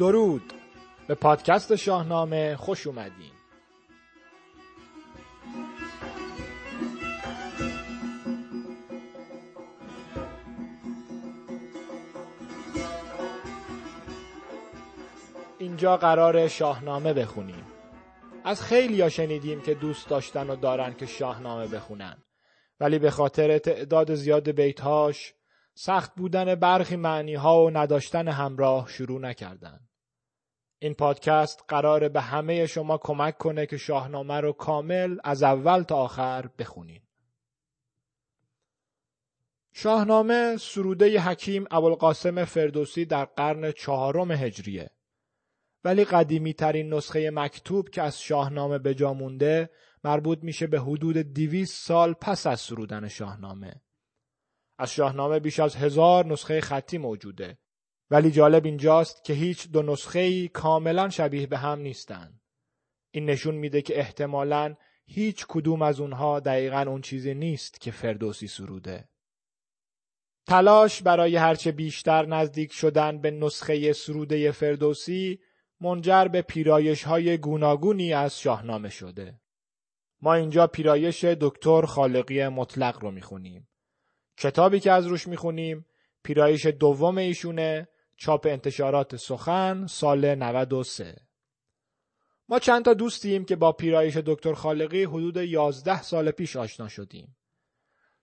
[0.00, 0.52] درود.
[1.06, 3.32] به پادکست شاهنامه خوش اومدین.
[15.58, 17.66] اینجا قرار شاهنامه بخونیم.
[18.44, 22.16] از خیلی ها شنیدیم که دوست داشتن و دارن که شاهنامه بخونن.
[22.80, 25.34] ولی به خاطر تعداد زیاد بیتهاش
[25.74, 29.89] سخت بودن برخی معنی ها و نداشتن همراه شروع نکردن.
[30.82, 35.96] این پادکست قراره به همه شما کمک کنه که شاهنامه رو کامل از اول تا
[35.96, 37.00] آخر بخونین.
[39.72, 44.90] شاهنامه سروده حکیم ابوالقاسم فردوسی در قرن چهارم هجریه.
[45.84, 49.70] ولی قدیمی ترین نسخه مکتوب که از شاهنامه به جا مونده
[50.04, 53.82] مربوط میشه به حدود دیویس سال پس از سرودن شاهنامه.
[54.78, 57.58] از شاهنامه بیش از هزار نسخه خطی موجوده
[58.10, 62.40] ولی جالب اینجاست که هیچ دو نسخه ای کاملا شبیه به هم نیستن.
[63.10, 64.74] این نشون میده که احتمالا
[65.06, 69.08] هیچ کدوم از اونها دقیقا اون چیزی نیست که فردوسی سروده.
[70.46, 75.40] تلاش برای هرچه بیشتر نزدیک شدن به نسخه سروده فردوسی
[75.80, 79.40] منجر به پیرایش های گوناگونی از شاهنامه شده.
[80.22, 83.68] ما اینجا پیرایش دکتر خالقی مطلق رو می‌خونیم.
[84.38, 85.86] کتابی که از روش می‌خونیم
[86.24, 87.88] پیرایش دوم ایشونه
[88.20, 91.16] چاپ انتشارات سخن سال 93
[92.48, 97.36] ما چند تا دوستیم که با پیرایش دکتر خالقی حدود 11 سال پیش آشنا شدیم.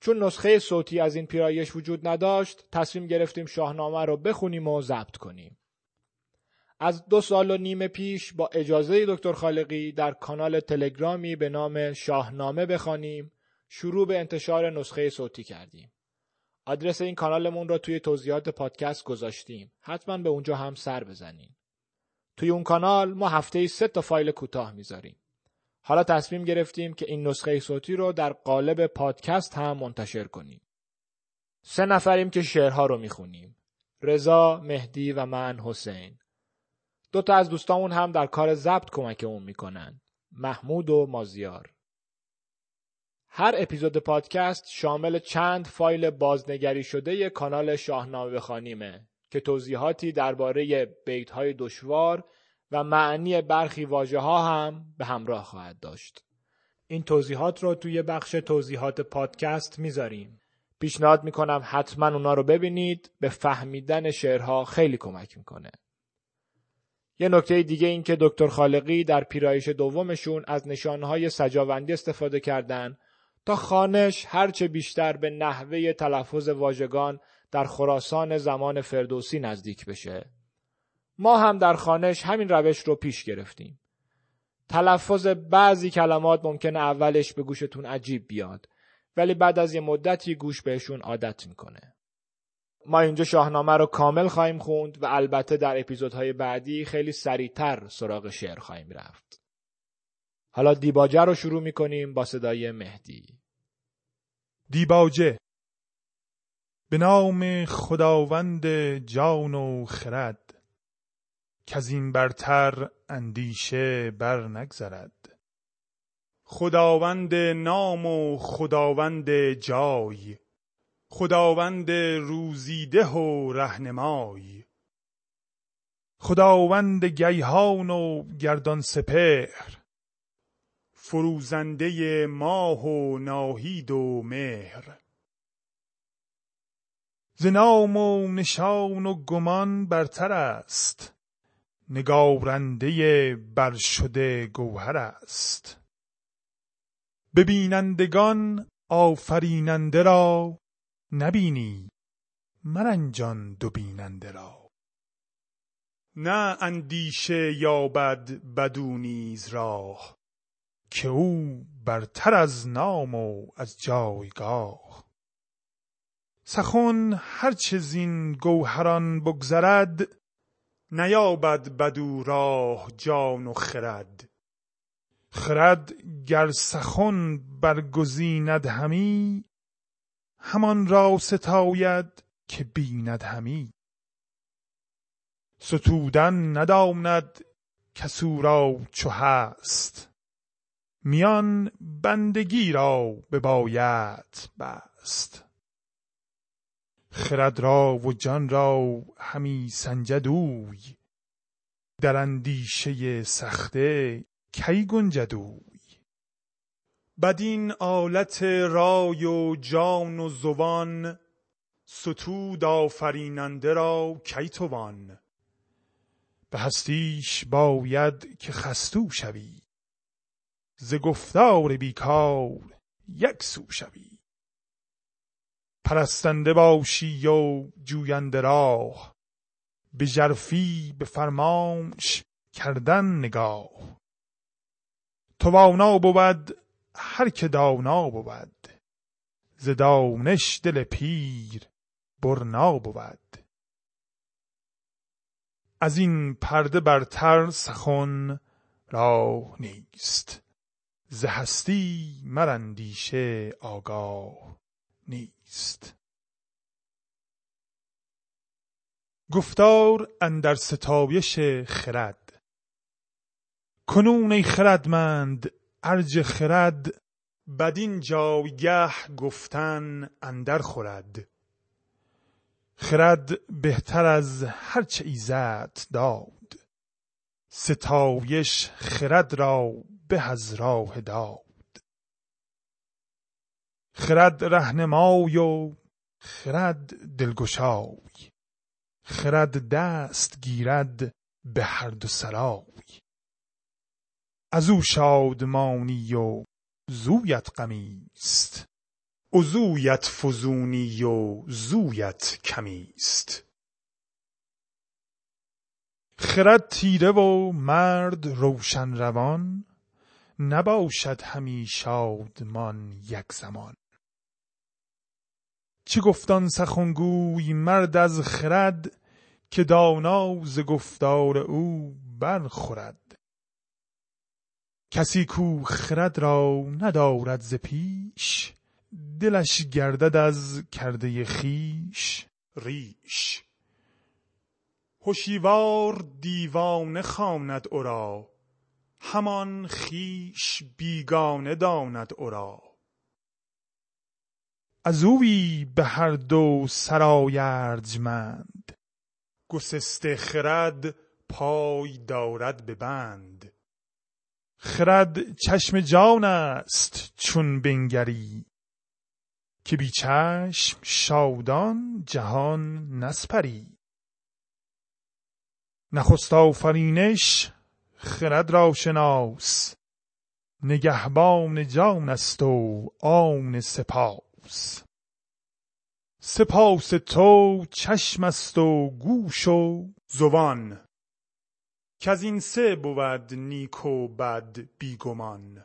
[0.00, 5.16] چون نسخه صوتی از این پیرایش وجود نداشت تصمیم گرفتیم شاهنامه رو بخونیم و ضبط
[5.16, 5.58] کنیم.
[6.78, 11.92] از دو سال و نیم پیش با اجازه دکتر خالقی در کانال تلگرامی به نام
[11.92, 13.32] شاهنامه بخوانیم
[13.68, 15.92] شروع به انتشار نسخه صوتی کردیم.
[16.64, 19.72] آدرس این کانالمون رو توی توضیحات پادکست گذاشتیم.
[19.80, 21.54] حتما به اونجا هم سر بزنین.
[22.36, 25.16] توی اون کانال ما هفته ای سه تا فایل کوتاه می‌ذاریم.
[25.84, 30.60] حالا تصمیم گرفتیم که این نسخه صوتی رو در قالب پادکست هم منتشر کنیم.
[31.62, 33.56] سه نفریم که شعرها رو می‌خونیم.
[34.02, 36.18] رضا، مهدی و من حسین.
[37.12, 40.00] دو تا از دوستامون هم در کار ضبط کمکمون می‌کنن.
[40.32, 41.71] محمود و مازیار.
[43.34, 51.30] هر اپیزود پادکست شامل چند فایل بازنگری شده کانال شاهنامه بخوانیمه که توضیحاتی درباره بیت
[51.30, 52.24] های دشوار
[52.72, 56.24] و معنی برخی واژه ها هم به همراه خواهد داشت.
[56.86, 60.40] این توضیحات رو توی بخش توضیحات پادکست می‌ذاریم.
[60.80, 65.70] پیشنهاد می‌کنم حتما اونا رو ببینید به فهمیدن شعرها خیلی کمک می‌کنه.
[67.18, 72.96] یه نکته دیگه این که دکتر خالقی در پیرایش دومشون از نشانهای سجاوندی استفاده کردن
[73.46, 77.20] تا خانش هرچه بیشتر به نحوه تلفظ واژگان
[77.50, 80.30] در خراسان زمان فردوسی نزدیک بشه.
[81.18, 83.80] ما هم در خانش همین روش رو پیش گرفتیم.
[84.68, 88.66] تلفظ بعضی کلمات ممکنه اولش به گوشتون عجیب بیاد
[89.16, 91.94] ولی بعد از یه مدتی گوش بهشون عادت می‌کنه.
[92.86, 98.30] ما اینجا شاهنامه رو کامل خواهیم خوند و البته در اپیزودهای بعدی خیلی سریعتر سراغ
[98.30, 99.41] شعر خواهیم رفت.
[100.54, 103.38] حالا دیباجه رو شروع می‌کنیم با صدای مهدی.
[104.70, 105.38] دیباجه.
[106.90, 110.62] به نام خداوند جان و خرد
[111.66, 115.38] که از این برتر اندیشه بر نگذرد.
[116.44, 120.38] خداوند نام و خداوند جای
[121.08, 121.90] خداوند
[122.20, 124.64] روزیده و رهنمای.
[126.18, 129.81] خداوند گیهان و گردان سپهر
[131.04, 134.98] فروزنده ماه و ناهید و مهر.
[137.34, 141.14] ز نام و نشان و گمان برتر است.
[141.88, 145.80] نگارنده برشده گوهر است.
[147.36, 150.58] ببینندگان آفریننده را
[151.12, 151.88] نبینی
[152.64, 154.70] مرنجان دو بیننده را.
[156.16, 160.21] نه اندیشه یابد بدو نیز راه.
[160.94, 165.04] که او برتر از نام و از جایگاه.
[166.44, 170.08] سخن هرچه زین گوهران بگذرد
[170.90, 174.28] نیابد بدو راه جان و خرد.
[175.30, 175.92] خرد
[176.26, 179.44] گر سخن برگزیند همی
[180.38, 183.72] همان را ستاید که بیند همی.
[185.58, 187.44] ستودن نداند
[187.94, 190.11] کسو را چو هست.
[191.04, 195.44] میان بندگی را بباید بست.
[197.10, 200.96] خرد را و جان را همی سنجد اوی.
[202.00, 205.62] در اندیشه سخته کی گنجدوی
[207.22, 211.18] بدین آلت رای و جان و زبان
[211.84, 215.18] ستود آفریننده را کی توان؟
[216.50, 219.62] به هستیش باید که خستو شوی.
[220.84, 224.18] ز گفتار بیکار یک سو شوی.
[225.84, 229.16] پرستنده باشی و جوینده راه
[229.92, 234.00] به ژرفی به فرمانش کردن نگاه.
[235.38, 236.58] توانا بود
[236.94, 238.68] هر که دانا بود.
[239.56, 241.68] ز دانش دل پیر
[242.22, 243.36] برنا بود.
[245.80, 248.40] از این پرده برتر سخن
[248.90, 250.41] راه نیست.
[251.14, 254.60] ز هستی مرندیشه آگاه
[255.08, 255.94] نیست.
[259.32, 262.42] گفتار اندر ستایش خرد.
[263.86, 265.50] کنون ای خردمند
[265.82, 267.02] ارج خرد
[267.58, 271.28] بدین جایگه گفتن اندر خورد.
[272.76, 276.54] خرد بهتر از هرچه ایزد داد.
[277.48, 279.72] ستایش خرد را
[280.12, 281.78] به از راه داد.
[283.94, 285.76] خرد رهنمای و
[286.20, 288.30] خرد دلگشای.
[289.04, 291.12] خرد دست گیرد
[291.44, 293.00] به هر دو سرای.
[294.52, 296.44] از او شادمانی و
[296.90, 298.64] زویت غمیست
[299.32, 303.44] عزویت فزونی و زویت کمیست.
[306.18, 309.64] خرد تیره و مرد روشن روان.
[310.48, 313.74] نباشد همی شادمان یک زمان.
[315.84, 318.96] چه گفتان سخنگوی مرد از خرد
[319.50, 323.18] که دانا ز گفتار او برخورد؟
[324.90, 328.52] کسی کو خرد را ندارد ز پیش
[329.20, 333.42] دلش گردد از کرده خیش ریش.
[335.06, 338.28] هشیوار دیوانه خواند او را
[339.04, 342.62] همان خیش بیگانه داند او را
[344.84, 348.78] از اوی به هر دو سرای ارجمند
[349.48, 350.94] گسسته خرد
[351.28, 353.52] پای دارد به بند.
[354.56, 358.46] خرد چشم جان است چون بنگری
[359.64, 363.78] که بی چشم شادان جهان نسپری.
[365.92, 367.52] نخست آفرینش
[368.02, 369.74] خرد را شناس.
[370.62, 374.84] نگهبان جان است و آن سپاس.
[376.20, 380.80] سپاس تو چشم است و گوش و زبان.
[382.00, 385.64] کز این سه بود نیک و بد بیگمان.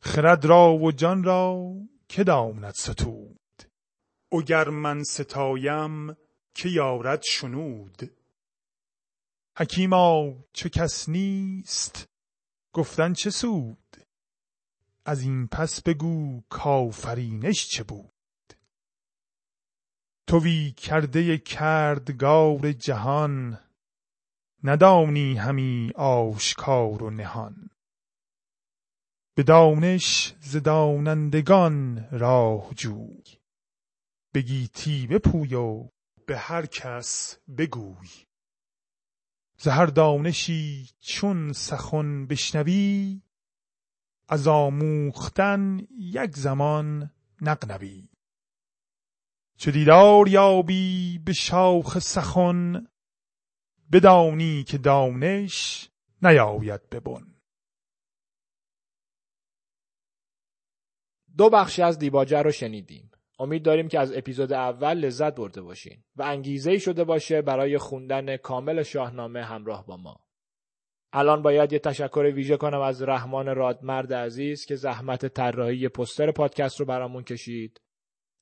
[0.00, 1.74] خرد را و جان را
[2.08, 3.62] که داند ستود؟
[4.32, 6.16] اگر من ستایم
[6.54, 8.17] که یارد شنود؟
[9.60, 12.08] حکیما چو کس نیست؟
[12.72, 13.96] گفتن چه سود؟
[15.04, 18.54] از این پس بگو کآفرینش چه بود؟
[20.26, 23.58] توی کرده کردگار جهان
[24.64, 27.70] ندانی همی آشکار و نهان.
[29.36, 33.24] به دانش ز دانندگان راه جوی
[34.32, 35.88] به گیتی بپوی و
[36.26, 38.27] به هر کس بگوی.
[39.60, 43.22] ز هر دانشی چون سخن بشنوی
[44.28, 47.10] از آموختن یک زمان
[47.40, 48.08] نغنوی
[49.56, 52.86] چو دیدار یابی به شاخ سخن
[53.92, 55.88] بدانی که دانش
[56.22, 57.34] نیاید به بن
[61.36, 63.10] دو بخشی از دیباجه رو شنیدیم.
[63.38, 68.36] امید داریم که از اپیزود اول لذت برده باشین و انگیزه شده باشه برای خوندن
[68.36, 70.20] کامل شاهنامه همراه با ما.
[71.12, 76.80] الان باید یه تشکر ویژه کنم از رحمان رادمرد عزیز که زحمت طراحی پستر پادکست
[76.80, 77.80] رو برامون کشید.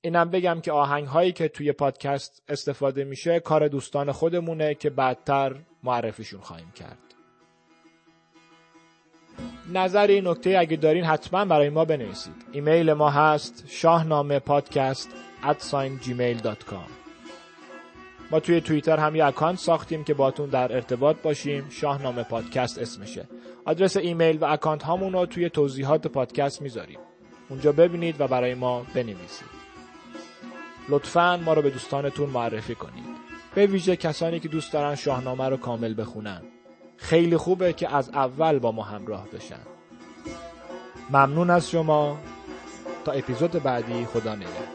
[0.00, 5.56] اینم بگم که آهنگ هایی که توی پادکست استفاده میشه کار دوستان خودمونه که بعدتر
[5.82, 7.13] معرفیشون خواهیم کرد.
[9.72, 12.34] نظری نکته‌ای اگه دارین حتما برای ما بنویسید.
[12.52, 15.10] ایمیل ما هست شاهنامه پادکست
[16.02, 16.90] gmail.com
[18.30, 21.66] ما توی توییتر هم یه اکانت ساختیم که باتون در ارتباط باشیم.
[21.70, 23.28] شاهنامه پادکست اسمشه.
[23.64, 26.98] آدرس ایمیل و اکانت هامون رو توی توضیحات پادکست می‌ذاریم.
[27.48, 29.48] اونجا ببینید و برای ما بنویسید.
[30.88, 33.04] لطفا ما رو به دوستانتون معرفی کنید.
[33.54, 36.42] به ویژه کسانی که دوست دارن شاهنامه رو کامل بخونن.
[37.04, 39.60] خیلی خوبه که از اول با ما همراه بشن.
[41.10, 42.18] ممنون از شما.
[43.04, 44.73] تا اپیزود بعدی خدا نگهدار.